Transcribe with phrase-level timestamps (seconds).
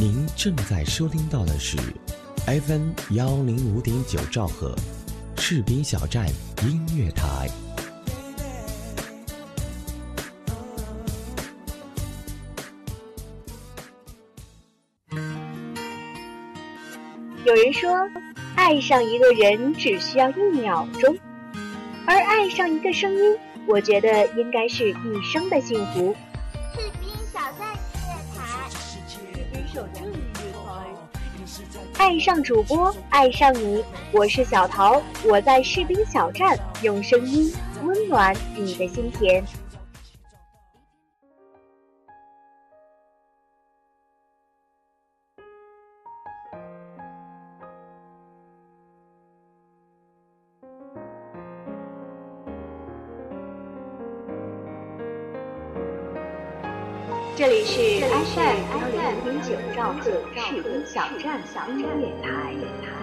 [0.00, 1.76] 您正在收听到的是
[2.46, 4.74] FM 幺零五点九兆赫，
[5.36, 6.26] 士兵小站
[6.62, 7.46] 音乐台。
[17.44, 17.94] 有人说，
[18.56, 21.14] 爱上一个人只需要一秒钟，
[22.06, 23.36] 而爱上一个声音，
[23.66, 26.16] 我觉得应该是一生的幸福。
[32.10, 37.52] 爱上主播，爱上你，我是小桃，我在士兵小站用声音
[37.84, 39.44] 温暖你的心田。
[57.40, 60.10] 这里是 FM 幺零零点九兆赫
[60.42, 62.99] 士兵小站音乐台。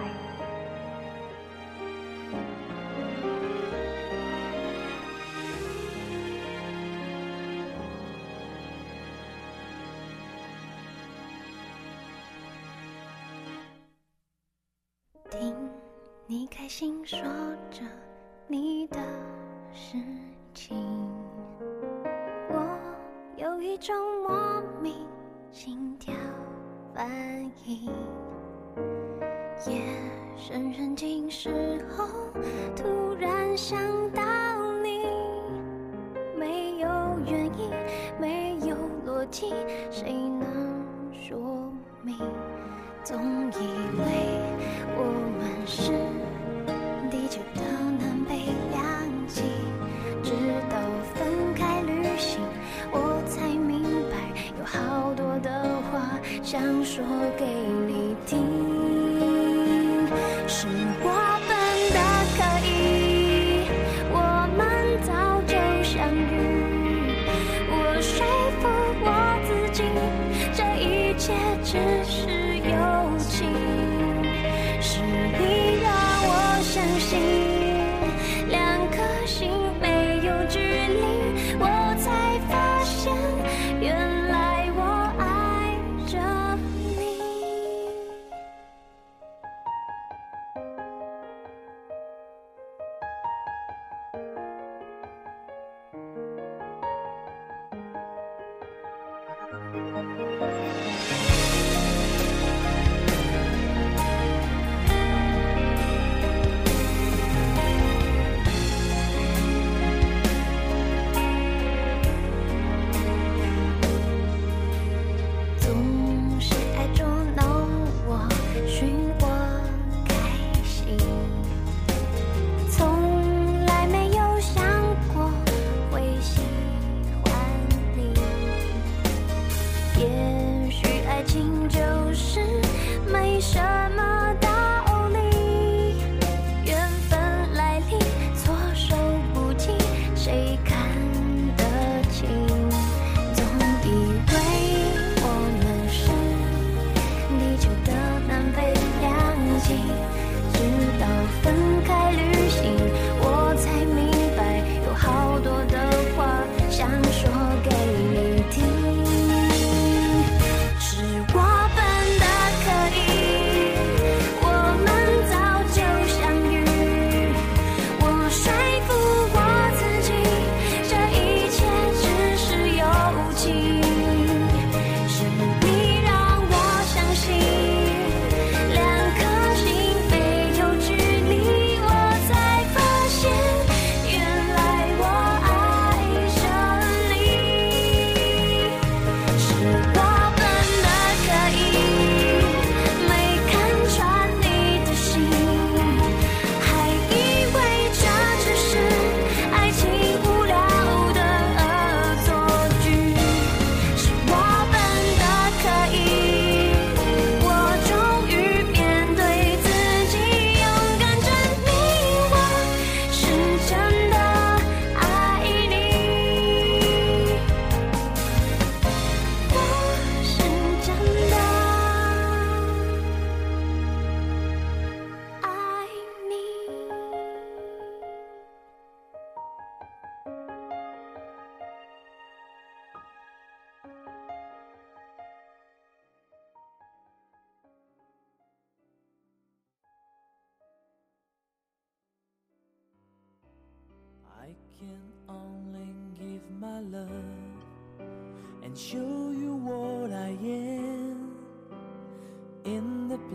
[30.48, 31.50] 深人静时
[31.94, 32.06] 候，
[32.74, 33.78] 突然想
[34.12, 34.22] 到
[34.82, 35.04] 你，
[36.38, 36.88] 没有
[37.26, 37.70] 原因，
[38.18, 38.74] 没有
[39.06, 39.52] 逻辑，
[39.90, 40.82] 谁能
[41.12, 41.70] 说
[42.02, 42.16] 明？
[43.04, 43.58] 总以
[43.98, 44.06] 为
[44.96, 45.02] 我
[45.38, 45.92] 们是
[47.10, 47.60] 地球的
[47.98, 48.80] 南北两
[49.26, 49.42] 极，
[50.22, 50.32] 直
[50.70, 50.80] 到
[51.12, 52.40] 分开旅行，
[52.90, 54.16] 我才明白
[54.58, 55.28] 有好多。
[55.40, 55.48] 的
[55.92, 57.04] 话想说
[57.38, 57.77] 给你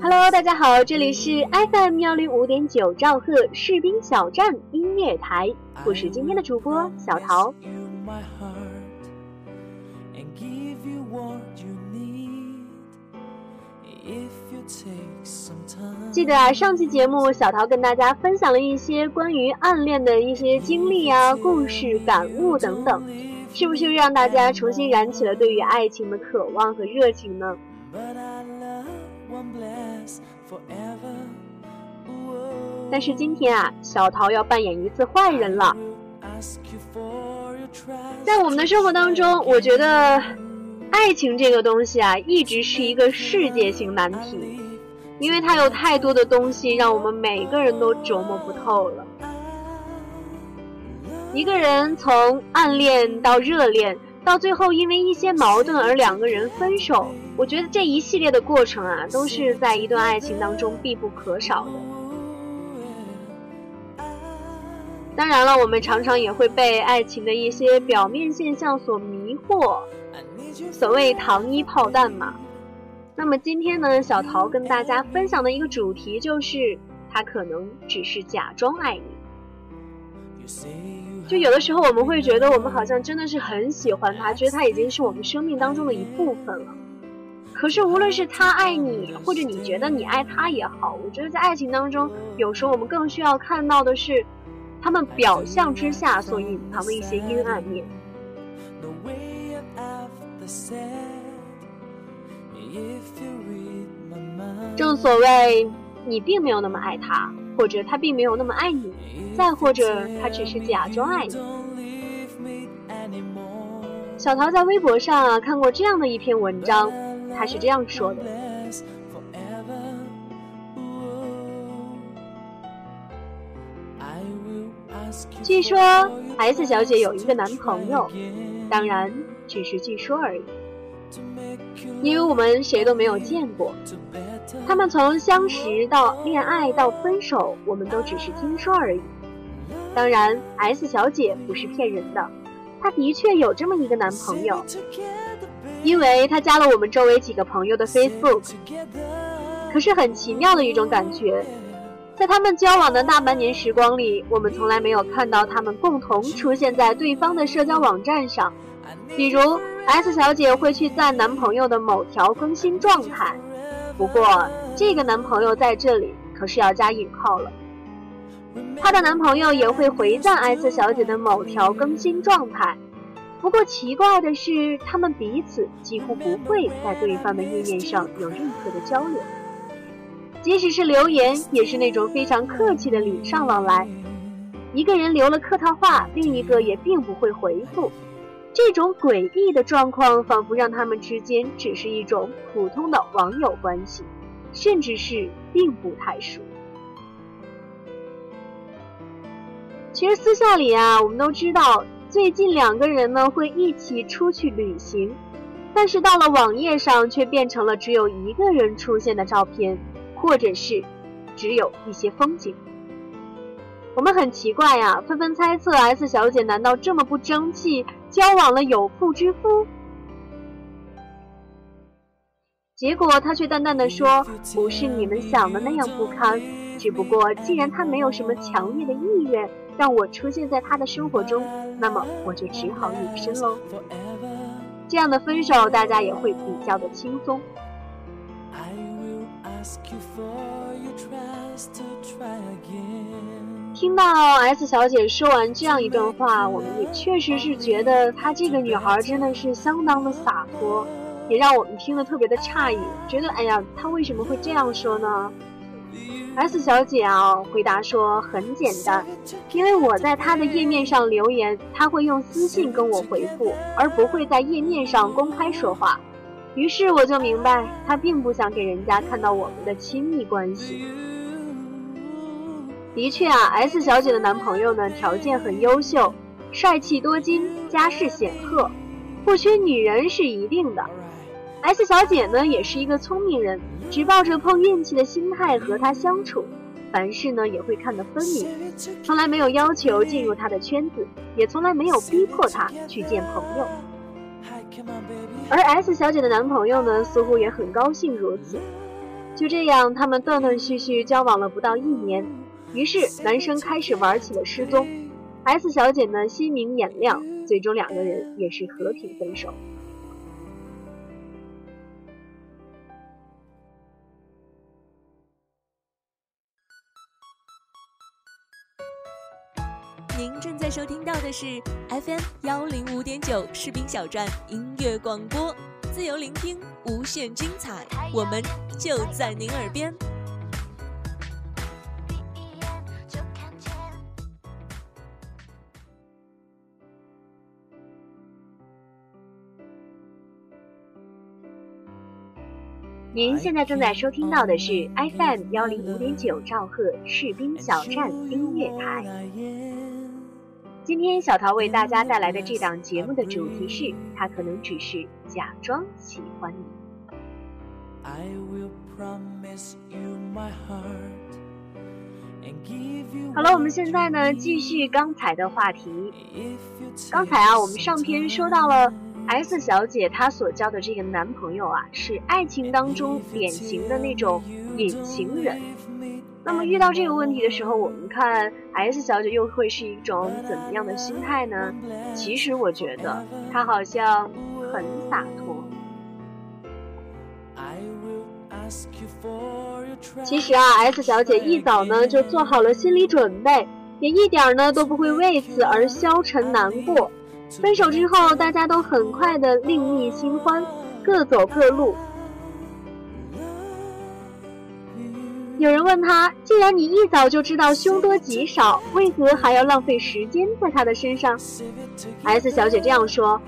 [0.02, 5.50] Hello，大家好，这里是 FM 幺零五点九兆赫士兵小站音乐台，
[5.86, 7.54] 我是今天的主播小桃。
[16.12, 23.04] 记得啊，上期节目小桃跟大家分享了一些关于暗恋的一些经历啊、故事、感悟等等，
[23.54, 27.56] 是不是又让大家重新燃起了对于爱情的渴望和热情呢？
[32.92, 35.76] 但是今天啊，小桃要扮演一次坏人了。
[38.24, 40.22] 在我们的生活当中，我觉得
[40.94, 44.60] 爱情这个东西啊，一直是一个世界性难题。
[45.20, 49.04] 因为它有太多的东西让我们每个人都琢磨不透了。
[51.34, 61.72] 一个人从暗恋到热恋，到最后因为一些矛盾而两个人分手，我觉得这一系列的过程啊，都是在一段爱情当中必不可少的。
[65.16, 69.80] 当然了，我们常常也会被爱情的一些表面现象所迷惑，
[70.72, 72.36] 所谓糖衣炮弹嘛。
[73.16, 76.78] 那么今天呢，小桃跟大家分享的一个主题就是，
[77.10, 79.04] 他可能只是假装爱你。
[81.28, 86.74] 就有的时候我们会觉得，我们好像真的是很喜欢他，觉得他已经是我们生命当中的一部分了。
[87.54, 94.26] 可是无论是他爱你，或者你觉得你爱他也好，我觉得在爱情当中，有时候我们更需要看到的是，
[94.82, 97.86] 他们表象之下所隐藏的一些阴暗面。
[104.76, 105.70] 正所谓，
[106.06, 108.92] 你并没有那么爱他，或者他并没有那么爱你，
[109.38, 111.36] 再或者他只是假装爱你。
[114.18, 116.92] 小桃在微博上啊看过这样的一篇文章，
[117.36, 118.24] 他是这样说的：
[125.44, 125.78] 据说
[126.38, 128.10] S 小姐有一个男朋友，
[128.70, 129.12] 当然
[129.54, 130.42] 只是据说而已。
[132.02, 133.72] 因为我们谁都没有见过，
[134.66, 139.02] 他们从相识到恋爱到分手，我们都只是听说而已。
[139.94, 142.28] 当然，S 小姐不是骗人的，
[142.82, 144.66] 她的确有这么一个男朋友，
[145.84, 148.54] 因为她加了我们周围几个朋友的 Facebook。
[149.72, 151.46] 可是很奇妙的一种感觉，
[152.16, 158.52] 在他们交往的大半年时光里，我们从来没有看到他们共同出现在对方的社交网站上，
[159.16, 159.40] 比如。
[159.86, 163.36] S 小姐会去赞男朋友的某条更新状态，
[163.98, 164.48] 不过
[164.78, 167.52] 这个男朋友在这里可是要加引号了。
[168.80, 172.78] 她的男朋友也会回赞 S 小姐的某条更新状态，
[173.42, 179.20] 不过奇怪的是，他们彼此几乎不会在对方的页面上有任何的交流，
[180.42, 183.86] 即使是留言，也是那种非常客气的礼尚往来。
[184.74, 187.92] 一个人留了客套话，另一个也并不会回复。
[188.54, 194.04] 这种诡异的状况，仿佛让他们之间只是一种普通的网友关系，
[194.52, 196.40] 甚至是并不太熟。
[199.92, 205.16] 其实私下里啊，我们都知道，最近两个人呢会一起出去旅行，
[205.74, 209.78] 但是到了网页上，却变成了只有一个人出现的照片，
[210.16, 210.84] 或者是
[211.36, 212.56] 只有一些风景。
[213.96, 217.86] 我们很奇怪呀，纷纷猜测 S 小姐难道这么不争气？
[218.14, 219.66] 交往了有妇之夫，
[222.76, 226.40] 结果他却淡淡的说：“不是你们想的那样不堪，
[226.78, 231.44] 只不过既然他没有什么强烈的意愿让我出现在他的生活中，
[231.80, 233.58] 那么我就只好隐身喽。”
[234.88, 237.42] 这样的分手，大家也会比较的轻松。
[243.74, 244.04] 听到
[244.42, 250.86] S 小姐说完这样一段话，我们也确实是觉得她这个女孩真的是相当的洒脱，
[251.28, 252.78] 也让我们听了特别的诧异，
[253.08, 255.32] 觉得哎呀，她为什么会这样说呢
[256.36, 259.04] ？S 小姐啊，回答说很简单，
[259.52, 266.00] 因为我在她的页面上留言，她会用私信跟我回复，而不会在页面上公开说话。
[266.54, 270.86] 于是我就明白，她并不想给人家看到我们的亲密关系。
[272.96, 276.14] 的确啊，S 小姐的男朋友呢，条件很优秀，
[276.52, 278.70] 帅气多金，家世显赫，
[279.26, 280.86] 不缺女人是一定的。
[281.64, 283.60] S 小姐呢，也是一个聪明人，
[283.90, 286.46] 只抱着碰运气的心态和他相处。
[286.92, 288.48] 凡事呢也会看得分明，
[289.02, 293.66] 从来没有要求进入他的圈子，也从来没有逼迫他去见朋友。
[295.50, 298.60] 而 S 小姐的男朋友呢，似乎也很高兴如此。
[299.36, 302.24] 就这样，他们断断续续交往了不到一年，
[302.74, 304.88] 于是男生开始玩起了失踪。
[305.44, 309.54] S 小姐呢，心明眼亮，最终两个人也是和平分手。
[320.18, 325.54] 您正在收听到的是 FM 幺零五点九士兵小站音乐广播，
[325.92, 328.42] 自由聆听，无限精彩，我们
[328.80, 329.94] 就在您耳边。
[343.16, 349.06] 您现在正在收听到的是 FM 幺零五点九兆赫士兵小站音乐台。
[350.84, 356.66] 今天小桃为大家带来的这档节目的主题是：他可能只是假装喜欢你。
[363.36, 366.12] 好了，我们现在呢继续刚才的话题。
[367.12, 368.92] 刚才啊，我们上篇说到了。
[369.28, 374.44] S 小姐她所交的这个男朋友啊，是爱情当中典型的那种
[374.78, 375.60] 隐形人。
[376.46, 381.74] 那么遇到这个问题的时候，我们看 S 小姐又会是一种怎么样的心态呢？
[382.14, 384.30] 其实我觉得她好像
[384.72, 385.64] 很洒脱。
[390.24, 393.68] 其实啊，S 小姐一早呢就做好了心理准备，
[394.00, 397.10] 也一点呢都不会为此而消沉难过。
[397.50, 400.66] 分手之后，大家都很快的另觅新欢，
[401.04, 401.96] 各走各路。
[405.60, 411.40] 有人问他：“既然你一早就知道凶多吉少，为何还要浪费时间在他的身上
[412.24, 413.40] ？”S 小姐这样说：“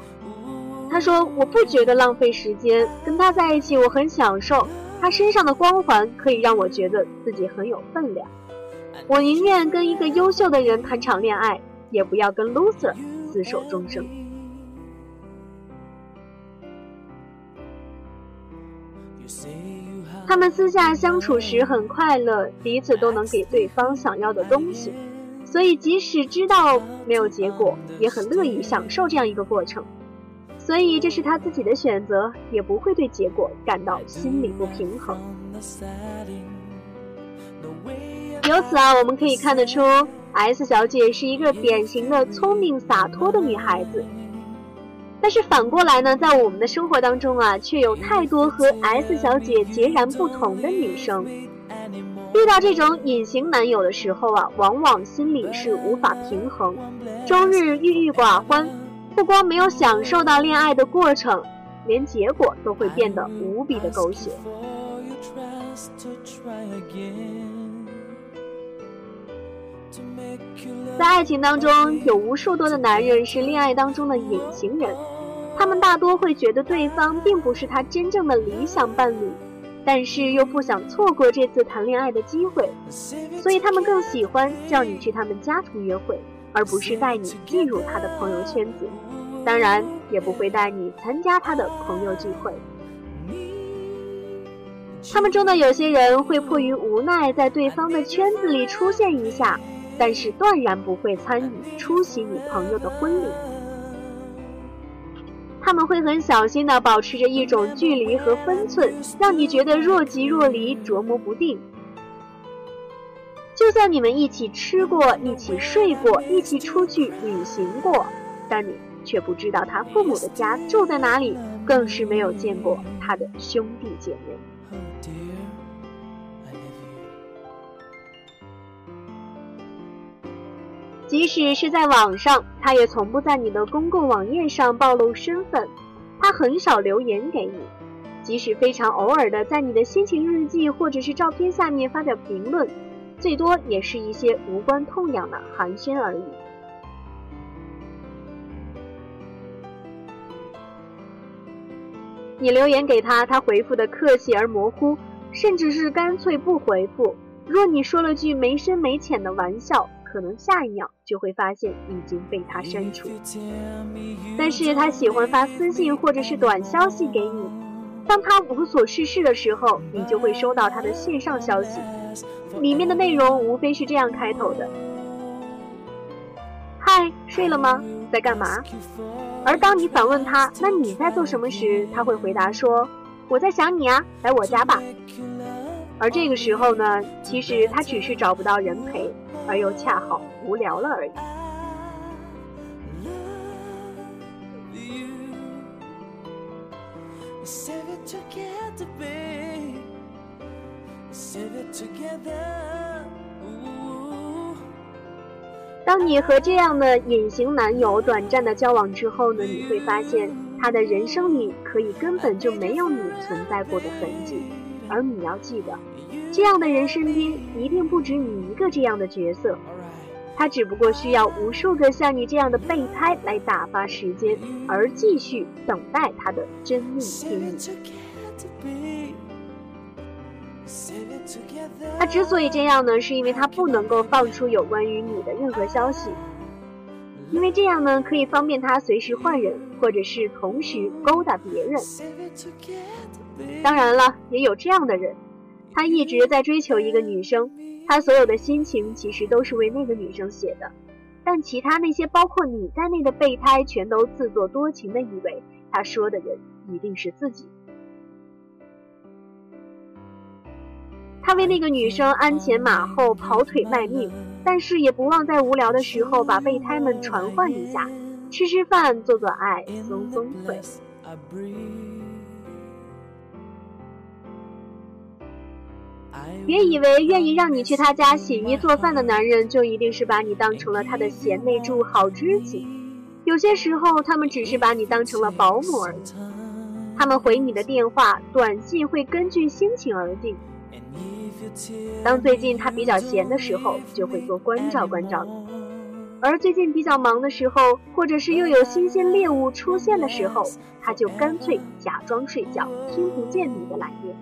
[0.90, 4.66] 她说我不觉得浪费时间，跟他在一起我很享受，
[5.02, 8.26] 他身上的光环可以让我觉得自己很有分量。
[9.08, 11.60] 我宁愿跟一个优秀的人谈场恋爱，
[11.90, 12.94] 也不要跟 loser。”
[13.36, 14.08] 厮守终生。
[20.28, 24.94] 他们私下相处时很快乐，彼此都能给对方想要的东西，
[25.44, 29.84] 所以即使知道没有结果，也很乐意享受这样一个过程。
[30.58, 35.16] 所以这是他自己的选择，也不会对结果感到心理不平衡。
[38.48, 39.80] 由此啊，我们可以看得出。
[40.36, 44.04] S 小姐是一个典型的聪明洒脱的女孩子，
[45.22, 51.26] 但是反过来呢，在我们的生活当中啊，却有太多和 S 小姐截然不同的女生。
[51.26, 56.76] 遇到这种隐形男友的时候啊，往往心里是无法平衡，
[57.26, 58.68] 终日郁郁寡欢，
[59.16, 61.42] 不光没有享受到恋爱的过程，
[61.88, 64.32] 连结果都会变得无比的狗血。
[70.98, 71.70] 在爱情当中，
[72.06, 74.96] 有无数多的男人是恋爱当中的隐形人，
[75.58, 79.30] 他们大多会觉得对方并不是他真正的理想伴侣，
[79.84, 86.18] 但是又不想错过这次谈恋爱的机会，所以他们更喜欢叫你去他们家庭约会，
[86.54, 88.88] 而不是带你进入他的朋友圈子，
[89.44, 92.54] 当然也不会带你参加他的朋友聚会。
[95.14, 99.60] 他们中的有些人会迫于无奈，在对方的圈子里出现一下。
[99.98, 103.28] 但是断然不会参与出席你朋友的婚礼，
[105.62, 111.60] 他们会很小心的保持着一种距离和分寸，让你觉得若即若离，琢磨不定。
[113.56, 118.06] 就算你们一起吃过，一起睡过，一起出去旅行过，
[118.50, 118.74] 但你
[119.06, 124.36] 却不知道他父母的家住在哪里，更是没有见过他的兄弟姐妹。
[131.16, 135.66] 即使是在网上，他也从不在你的公共网页上暴露身份。
[136.20, 137.54] 他很少留言给你，
[138.22, 142.68] 即使非常偶尔的在你的心情日记或者是照片下面发表评论，
[143.18, 146.24] 最多也是一些无关痛痒的寒暄而已。
[152.40, 154.98] 你留言给他，他回复的客气而模糊，
[155.32, 157.16] 甚至是干脆不回复。
[157.48, 159.90] 若你说了句没深没浅的玩笑。
[160.16, 163.10] 可能下一秒就会发现已经被他删除，
[164.38, 167.44] 但是他喜欢发私信或者是短消息给你。
[168.08, 171.82] 当他无所事事的时候，你就会收到他的线上消息。
[172.62, 174.70] 里面的内容无非是这样开头的
[176.80, 177.84] ：“嗨，睡了吗？
[178.10, 178.64] 在干嘛？”
[179.44, 182.88] 而当你反问他“那你在做什么”时，他会回答说
[183.28, 184.82] ：“我在想你啊，来我家吧。”
[185.98, 189.10] 而这个时候呢，其实他只是找不到人陪，
[189.48, 191.12] 而又恰好无聊了而已。
[205.86, 214.44] 当你和这样的隐形男友短暂的交往之后呢，你会发现他的人生里可以根本就没有你存在过的痕迹，
[214.90, 215.78] 而你要记得，
[216.32, 219.58] 这样的人身边一定不止你一个这样的角色，
[220.36, 224.38] 他只不过需要无数个像你这样的备胎来打发时间，
[224.68, 229.16] 而继续等待他的真命天女。
[232.00, 236.10] 他之所以这样呢，是因为他不能够放出有关于你的任何消息，
[237.32, 241.80] 因为这样呢，可以方便他随时换人，或者是同时勾搭别人。
[243.64, 245.16] 当然了，也有这样的人，
[245.74, 247.52] 他一直在追求一个女生，
[247.88, 250.72] 他所有的心情其实都是为那个女生写的，
[251.24, 256.38] 但其他那些包括你在内的备胎，全都自作多情的以为他说的人
[256.70, 257.50] 一定是自己。
[261.22, 264.12] 他为那个女生鞍前马后跑腿卖命，
[264.44, 267.90] 但是也不忘在无聊的时候把备胎们传唤一下，
[268.30, 270.62] 吃吃饭，做做爱，松松腿。
[276.46, 282.68] 别以为愿意让你去他家洗衣做饭的男人，就一定是把你当成了他的贤内助、好知己。
[283.24, 285.98] 有些时候，他们只是把你当成了保姆而已。
[286.98, 290.36] 他们回你的电话、短信会根据心情而定。
[292.04, 295.32] 当最近他比较闲的时候，就会多关照关照你；
[296.22, 300.44] 而最近比较忙的时候，或者是又有新鲜猎物出现的时候，
[300.82, 304.16] 他就干脆假装睡觉，听不见你的来电。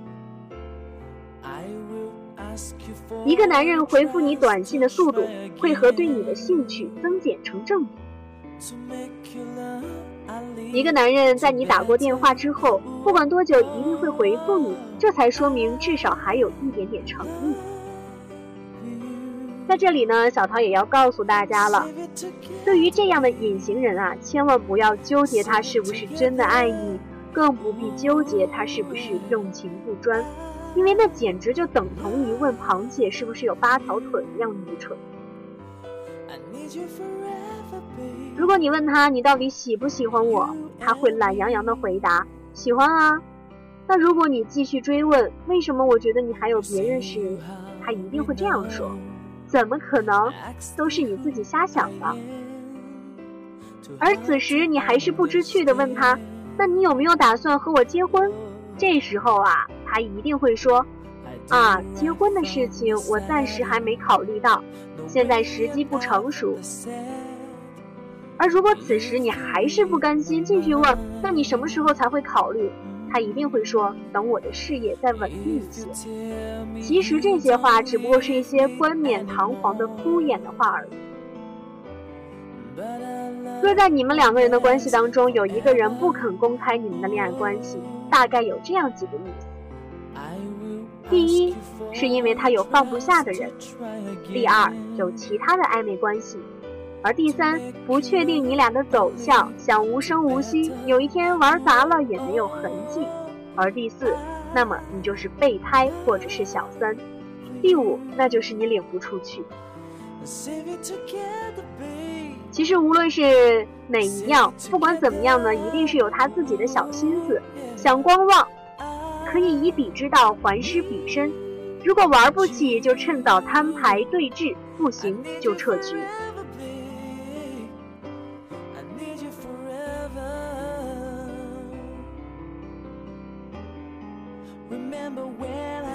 [3.26, 5.24] 一个男人回复你短信的速度，
[5.60, 7.92] 会和对你的兴趣增减成正比。
[10.72, 17.56] 一个男人在你打过电话之后，不管多久一定会回复你，这才说明至少还有一点点诚意。
[19.68, 21.88] 在这里呢，小桃也要告诉大家了，
[22.66, 27.00] 对于这样的隐形人啊，千万不要纠结他是不是真的爱你，
[27.32, 30.24] 更不必纠结他是不是用情不专，
[30.76, 34.98] 因为那简直就等同于问螃蟹是不是有八条腿一样愚蠢。
[38.36, 43.22] 如果你问他你到底喜不喜欢我，他会懒洋洋的回答喜欢啊。
[43.86, 47.38] 那如果你继续追问为什么我觉得你还有别人时，
[47.84, 48.92] 他一定会这样说：
[49.46, 50.32] 怎么可能？
[50.76, 52.16] 都是你自己瞎想的。
[54.00, 56.18] 而此时你还是不知趣的问他，
[56.58, 58.32] 那你有没有打算和我结婚？
[58.78, 60.84] 这时候啊，他一定会说：
[61.50, 64.64] 啊，结婚的事情我暂时还没考虑到，
[65.06, 66.58] 现在时机不成熟。
[68.38, 72.72] 而如果此时你还是不甘心，继续问，那你什么时候才会考虑？
[73.12, 75.86] 他一定会说，等我的事业再稳定一些。
[76.82, 80.90] 其实这些话只不过是一些冠冕堂皇的敷衍的话而已。
[83.62, 87.78] 若在你们两个人的关系当中，有一个人不肯公开你们的恋爱关系，
[88.10, 89.46] 大概有这样几个意思：
[91.10, 91.56] 第一，
[91.92, 93.50] 是因为他有放不下的人；
[94.32, 96.38] 第二，有其他的暧昧关系。
[97.02, 103.06] 而第三，不确定你俩的走向，想无声无息，有一天玩砸了也没有痕迹。
[103.56, 104.16] 而第四，
[104.54, 106.96] 那么你就是备胎或者是小三。
[107.62, 109.44] 第五，那就是你领不出去。
[112.50, 117.42] 其实无论是哪一样，不管怎么样呢，一定是有他自己的小心思，
[117.76, 118.48] 想观望，
[119.34, 121.34] 可以以彼之道还施彼身。
[121.84, 125.96] 如果玩不起，就趁早摊牌对峙；不行，就撤局。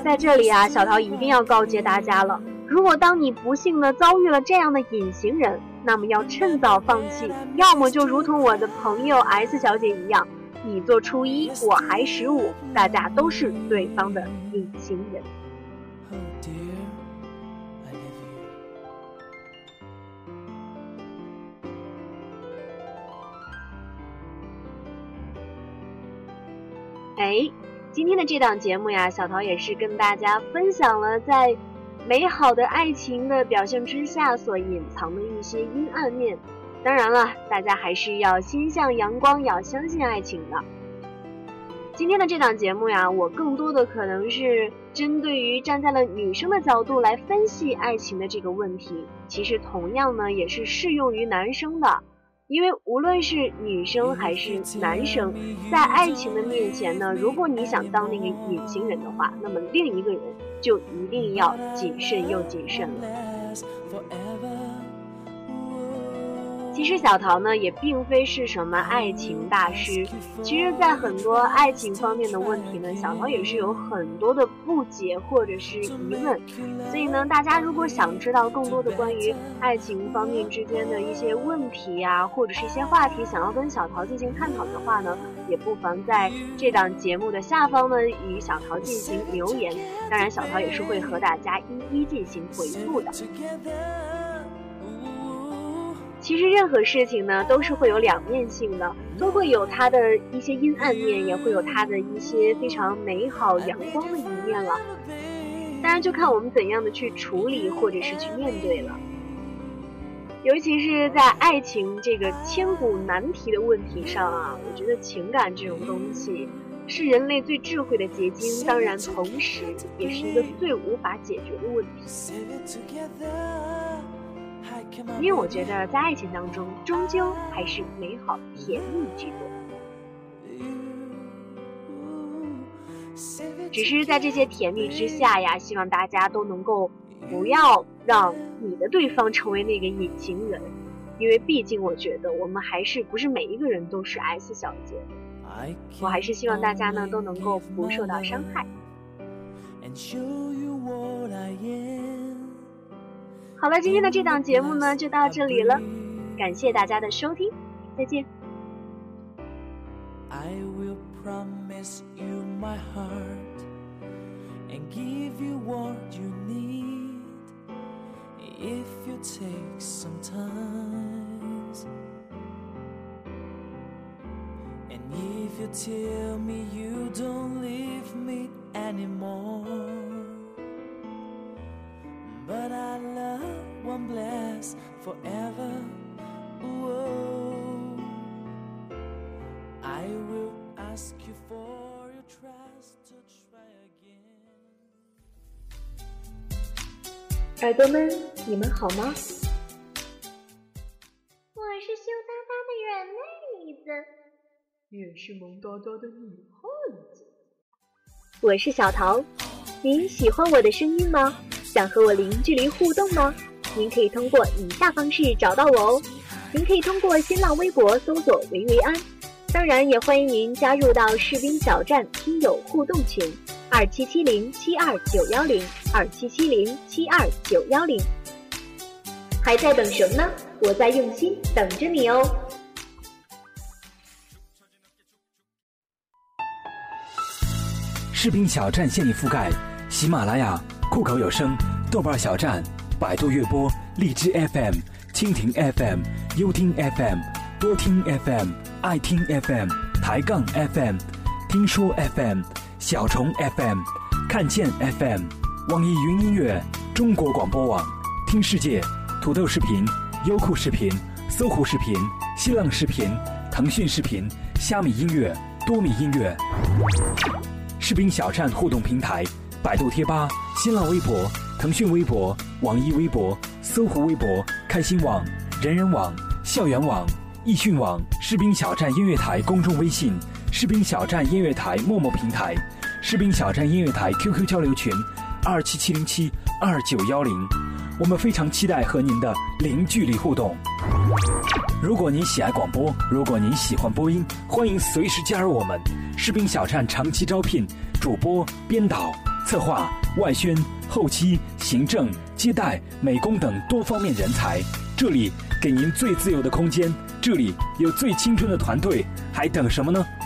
[0.02, 10.26] 在这里啊，小桃一定要告诫大家了：如果当你不幸的遭遇了这样的隐形人，那么要趁早放弃，要么就如同我的朋友 S 小姐一样，
[10.64, 15.22] 你做初一，我还十五，大家都是对方的隐形人。
[27.16, 27.50] 哎。
[27.90, 31.56] 今天的这档节目呀，小桃也是跟大家分享了在
[32.06, 36.38] 美好的爱情的表现之下所隐藏的一些阴暗面。
[36.84, 40.56] 当然了，大家还是要心向阳光，要相信爱情的。
[41.94, 49.04] 今天的这档节目呀，我更多的可能是针对于站在了女生的角度来分析爱情的这个问题。
[49.26, 52.02] 其实同样呢，也是适用于男生的。
[52.46, 55.34] 因为无论是女生还是男生，
[55.70, 60.20] 在爱情的面前呢，如果你想当那个隐形人的话，那么另一个人
[60.60, 63.54] 就一定要谨慎又谨慎了。
[66.78, 70.06] 其实小桃呢也并非是什么爱情大师，
[70.44, 76.40] 其实，在很多爱情方面的问题呢，小桃也是有很多的不解或者是疑问。
[76.88, 89.74] 所以呢，大家如果想知道更多的关于爱情方面之间的一些问题呀，或者是一些话题，想要跟小桃进行探讨的话呢，也不妨在这档节目的下方呢与小桃进行留言。
[90.08, 93.10] 当然，小桃也是会和大家一一进行回复的。
[96.28, 104.78] 其实任何事情呢，都是会有两面性的，都会有它的一些阴暗面，也会有它的一些非常美好阳光的一面了。
[105.82, 108.94] 当然，就看我们怎样的去处理，或者是去面对了。
[110.42, 116.46] 尤其是在爱情这个千古难题的问题上啊，我觉得情感这种东西
[116.86, 119.62] 是人类最智慧的结晶，当然，同时
[119.96, 122.02] 也是一个最无法解决的问题。
[125.20, 129.38] 因为我觉得在爱情当中，终究还是美好甜蜜居多。
[133.72, 136.90] 只是在这些甜蜜之下呀，希望大家都能够
[137.28, 140.62] 不要让你的对方成为那个隐形人，
[141.18, 144.94] 因为毕竟我觉得我们还是不是每一个人都是 S 小姐。
[146.00, 148.64] 我还是希望大家呢都能够不受到伤害。
[153.59, 155.79] 好了，今天的这档节目呢就到这里了，
[156.37, 157.49] 感谢大家的收听，
[157.97, 158.25] 再见。
[160.29, 163.63] I will promise you my heart
[164.69, 167.21] and give you what you need
[168.59, 171.31] if you take some time.
[174.89, 176.86] And if you tell me you
[197.60, 198.08] 耳朵们，
[198.46, 199.12] 你们好吗？
[201.54, 203.90] 我是羞答答的软妹子，
[204.90, 206.70] 也是萌哒哒的女汉
[207.12, 207.26] 子。
[208.40, 209.20] 我是小桃，
[209.82, 211.36] 您喜欢我的声音吗？
[211.64, 213.34] 想和我零距离互动吗？
[213.76, 216.02] 您可以通过以下方式找到我哦。
[216.54, 218.94] 您可以通过新浪微博搜索“维维安”，
[219.52, 223.28] 当然也欢迎您加入到士兵小站听友互动群：
[223.70, 227.98] 二七七零七二九幺零二七七零七二九幺零。
[229.42, 230.30] 还在等什么呢？
[230.60, 232.22] 我在用心等着你哦。
[238.12, 239.50] 视频小站现已覆盖
[239.88, 240.60] 喜马拉雅。
[240.90, 241.54] 酷狗有声、
[241.90, 242.62] 豆瓣小站、
[242.98, 244.74] 百度乐播、荔枝 FM、
[245.12, 246.00] 蜻蜓 FM、
[246.38, 247.18] 优听 FM、
[247.60, 248.48] 多听 FM、
[248.80, 249.68] 爱听 FM、
[250.02, 250.96] 抬杠 FM、
[251.50, 252.40] 听说 FM、
[252.78, 253.78] 小虫 FM、
[254.28, 255.22] 看见 FM、
[255.68, 256.62] 网易云音乐、
[256.94, 257.84] 中国广播网、
[258.26, 258.80] 听世界、
[259.22, 259.84] 土豆视频、
[260.26, 260.90] 优酷视频、
[261.28, 261.94] 搜狐视频、
[262.36, 263.10] 新浪视频、
[263.50, 264.28] 腾讯视频、
[264.60, 265.34] 虾米音乐、
[265.66, 266.36] 多米音乐、
[267.78, 269.24] 士兵小站互动平台。
[269.62, 275.24] 百度贴吧、新浪微博、腾讯微博、网易微博、搜狐微博、开心网、
[275.60, 276.14] 人人网、
[276.44, 277.04] 校园网、
[277.44, 280.12] 易讯网、士兵小站音乐台公众微信、
[280.60, 282.52] 士兵小站音乐台陌陌平台、
[283.00, 284.92] 士兵小站音乐台 QQ 交流群：
[285.44, 287.32] 二七七零七二九幺零。
[288.00, 290.56] 我们非常期待和您的零距离互动。
[291.80, 295.80] 如果您喜爱广播，如果您喜欢播音，欢迎随时加入我们。
[296.16, 297.64] 士兵小站长期招聘
[298.00, 299.12] 主播、编导。
[299.46, 300.54] 策划、外宣、
[300.90, 304.60] 后期、行政、接待、美工等多方面人才，
[304.94, 310.04] 这里给您最自由的空间，这里有最青春的团队，还等什么呢？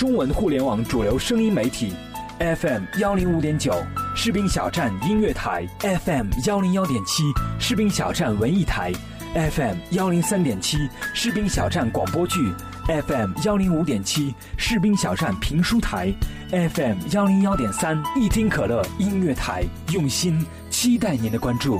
[0.00, 1.92] 中文互联网主流声音媒体
[2.38, 3.70] ，FM 幺零五点九，
[4.16, 7.22] 士兵小站音乐台，FM 幺零幺点七，
[7.58, 8.90] 士兵小站文艺台
[9.34, 12.50] ，FM 幺零三点七，士兵小站广播剧
[12.86, 16.10] ，FM 幺零五点七，士兵小站评书台
[16.48, 21.78] ，FM 幺零幺点三，一听可乐音乐台，用心期待您的关注。